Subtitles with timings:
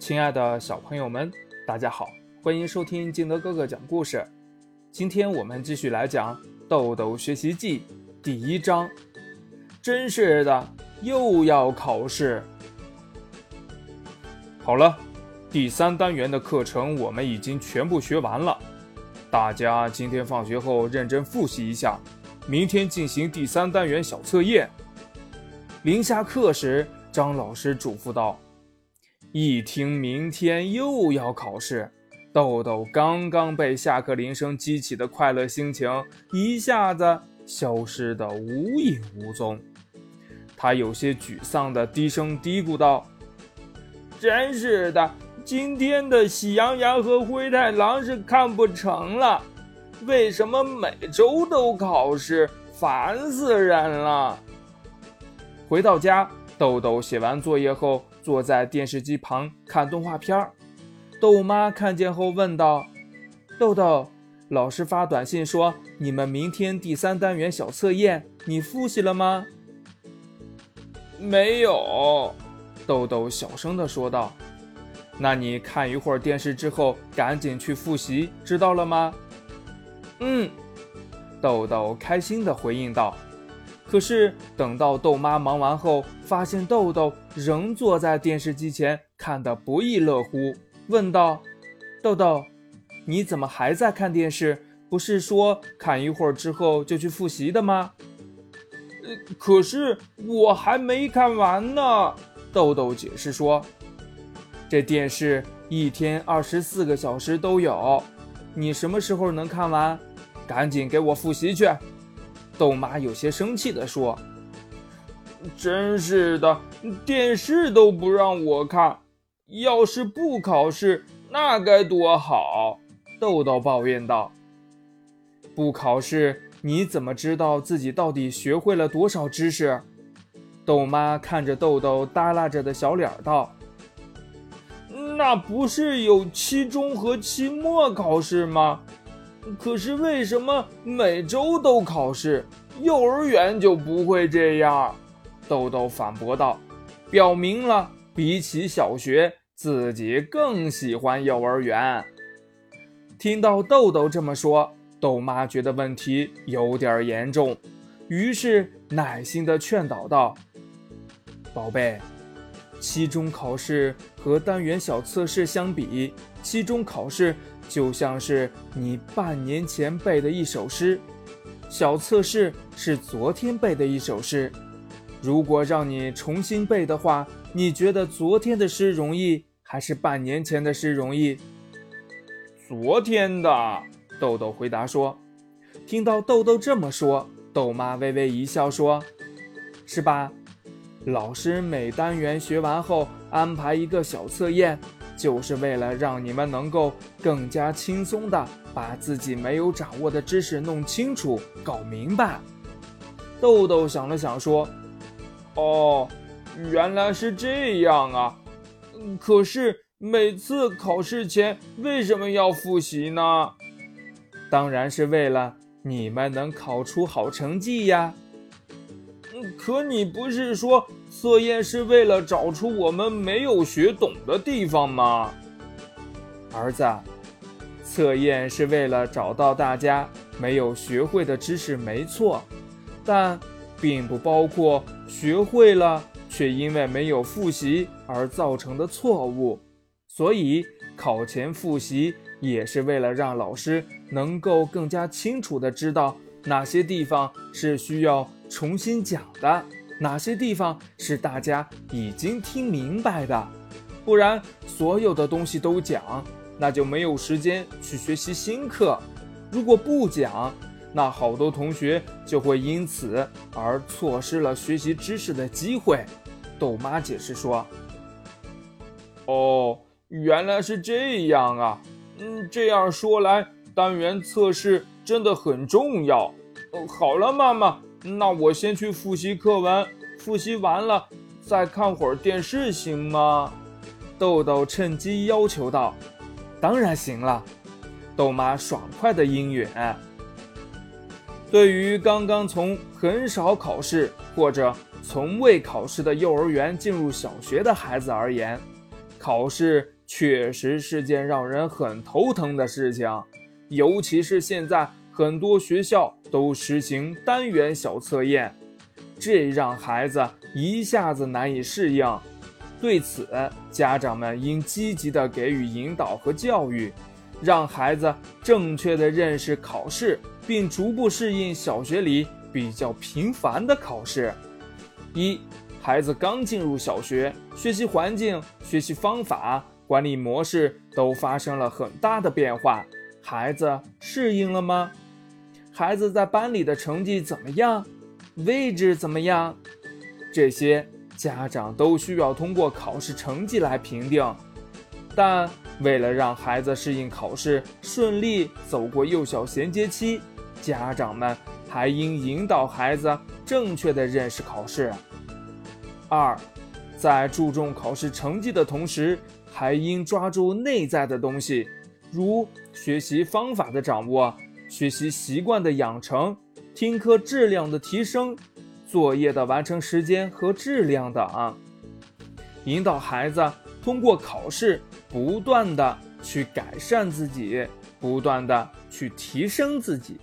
[0.00, 1.30] 亲爱的小朋友们，
[1.66, 2.08] 大家好，
[2.42, 4.26] 欢迎收听金德哥哥讲故事。
[4.90, 6.34] 今天我们继续来讲
[6.66, 7.80] 《豆豆学习记》
[8.22, 8.88] 第一章。
[9.82, 10.66] 真是的，
[11.02, 12.42] 又要考试。
[14.64, 14.96] 好了，
[15.50, 18.56] 第三单元的课程我们已经全部学完了。
[19.30, 22.00] 大家今天放学后认真复习一下，
[22.46, 24.68] 明天进行第三单元小测验。
[25.82, 28.40] 临下课时，张老师嘱咐道。
[29.32, 31.88] 一听明天又要考试，
[32.32, 35.88] 豆豆刚刚被下课铃声激起的快乐心情
[36.32, 37.16] 一下子
[37.46, 39.56] 消失得无影无踪。
[40.56, 43.06] 他有些沮丧地低声嘀咕道
[44.18, 45.08] ：“真是的，
[45.44, 49.40] 今天的喜羊羊和灰太狼是看不成了。
[50.06, 52.50] 为什么每周都考试？
[52.72, 54.36] 烦死人了！”
[55.68, 58.04] 回到家，豆豆写完作业后。
[58.22, 60.52] 坐在电视机旁看动画片儿，
[61.20, 62.84] 豆妈看见后问道
[63.58, 64.10] ：“豆豆，
[64.48, 69.44] 老师发短信说你们明天第三单元小测验，你复习了吗
[71.18, 72.34] ？”“没有。”
[72.86, 74.32] 豆豆小声地说道。
[75.18, 79.14] “那你看一会儿电视之后，赶紧去复习，知道了吗
[80.20, 80.50] ？”“嗯。”
[81.40, 83.16] 豆豆开心地回应道。
[83.90, 90.54] 可是等到豆妈忙完后，发现豆豆仍坐在电视机前看得不亦乐乎，
[90.86, 91.42] 问道
[92.00, 92.44] ：“豆豆，
[93.04, 94.62] 你怎么还在看电视？
[94.88, 97.90] 不是说看一会儿之后就去复习的吗
[99.02, 102.14] ？”“呃，可是我还没看完呢。”
[102.54, 103.60] 豆豆解释说
[104.70, 108.00] ：“这电视一天二十四个小时都有，
[108.54, 109.98] 你什么时候能看完？
[110.46, 111.68] 赶紧给我复习去。”
[112.60, 114.18] 豆妈有些生气地说
[115.56, 116.60] ：“真是的，
[117.06, 118.98] 电视都不让我看，
[119.46, 122.78] 要是不考试，那该多好。”
[123.18, 124.30] 豆豆抱怨道
[125.56, 129.80] ：“不考试，你怎么知道自己到底学会了多少知识？”
[130.66, 133.50] 豆妈看着豆豆耷拉着的小脸道
[135.16, 138.82] ：“那不是有期中和期末考试吗？”
[139.58, 142.44] 可是为什么每周都考试？
[142.82, 144.94] 幼儿园就不会这样？
[145.48, 146.58] 豆豆反驳道，
[147.10, 152.04] 表明了比起小学，自己更喜欢幼儿园。
[153.18, 157.56] 听到豆豆这么说，豆妈觉得问题有点严重，
[158.08, 160.34] 于是耐心地劝导道
[161.52, 161.98] ：“宝贝。”
[162.80, 167.34] 期中考试和单元小测试相比，期中考试
[167.68, 171.00] 就像是你半年前背的一首诗，
[171.68, 174.50] 小测试是昨天背的一首诗。
[175.22, 181.36] 如果让你重新背的话，你觉得昨天的诗容易还是半年前的诗容易？
[182.66, 183.50] 昨天的，
[184.18, 185.18] 豆豆回答说。
[185.86, 189.02] 听到豆豆这么说，豆妈微微一笑说
[189.86, 190.32] ：“是吧？”
[191.06, 194.78] 老师每单元学完后安排一个小测验，
[195.20, 202.40] 就是为了让你们能够更加轻松地把自己没有掌握的知识弄清楚、搞明白。
[203.38, 204.66] 豆豆想了想说
[205.56, 206.08] ：“哦，
[206.56, 208.34] 原来是这样啊！
[209.20, 213.50] 可是每次考试前为什么要复习呢？
[214.50, 218.14] 当然是为了你们能考出好成绩呀。”
[219.58, 220.86] 可你不是说
[221.20, 225.30] 测验是为了找出我们没有学懂的地方吗？
[226.50, 226.82] 儿子，
[227.84, 230.08] 测验是为了找到大家
[230.38, 232.42] 没有学会的知识，没错，
[233.04, 233.38] 但
[233.82, 239.60] 并不包括学会了却因为没有复习而造成的错误。
[240.08, 240.64] 所以
[240.96, 248.26] 考前复习也是为了让老师能够更加清楚地知道哪些地方是需要。
[248.52, 249.64] 重新讲的
[250.02, 253.48] 哪些地方是大家已经听明白的？
[254.02, 256.24] 不然所有的东西都讲，
[256.58, 258.98] 那就没有时间去学习新课。
[259.52, 260.54] 如果不讲，
[260.94, 266.02] 那好多同学就会因此而错失了学习知识的机会。
[266.58, 267.66] 豆妈解释说
[269.26, 271.78] ：“哦，原来是这样啊。
[272.18, 276.24] 嗯，这样说来，单元测试真的很重要。
[276.72, 279.86] 哦，好了，妈妈。”那我先去复习课文，
[280.18, 281.06] 复习完了
[281.42, 283.52] 再看会儿电视，行吗？
[284.18, 285.94] 豆豆趁机要求道。
[286.60, 287.42] 当然行了，
[288.16, 289.66] 豆妈爽快的应允。
[291.50, 298.60] 对于刚刚从很少考试或者从未考试的幼儿园进入小学的孩子而言，
[299.18, 303.08] 考试确实是件让人很头疼的事情，
[303.68, 308.54] 尤其是现在很多学校都实行单元小测验，
[309.18, 312.18] 这让孩子一下子难以适应。
[312.80, 313.28] 对此，
[313.70, 316.90] 家长们应积极的给予引导和教育，
[317.42, 324.32] 让孩子正确的认识考试，并逐步适应小学里比较频繁的考试。
[325.12, 325.40] 一
[325.82, 332.82] 孩子刚进入小学，学习环境、学习方法、管理模式都发生了很大的变化，
[333.20, 334.90] 孩子适应了吗？
[335.72, 337.84] 孩子在班里的成绩怎么样？
[338.34, 339.56] 位置怎么样？
[340.32, 340.86] 这些
[341.16, 344.36] 家长都需要通过考试成绩来评定。
[345.14, 345.48] 但
[345.80, 350.20] 为了让孩子适应考试，顺利走过幼小衔接期，
[350.60, 351.36] 家长们
[351.68, 354.92] 还应引导孩子正确的认识考试。
[356.08, 356.38] 二，
[356.96, 359.18] 在注重考试成绩的同时，
[359.52, 361.66] 还应抓住内在的东西，
[362.10, 364.34] 如学习方法的掌握、
[364.70, 366.34] 学习习惯的养成、
[366.76, 368.36] 听课质量的提升、
[368.86, 371.54] 作业的完成时间和质量等，
[372.64, 373.52] 引导孩子
[373.82, 377.66] 通过考试不断的去改善自己，
[377.98, 380.16] 不断的去提升自己。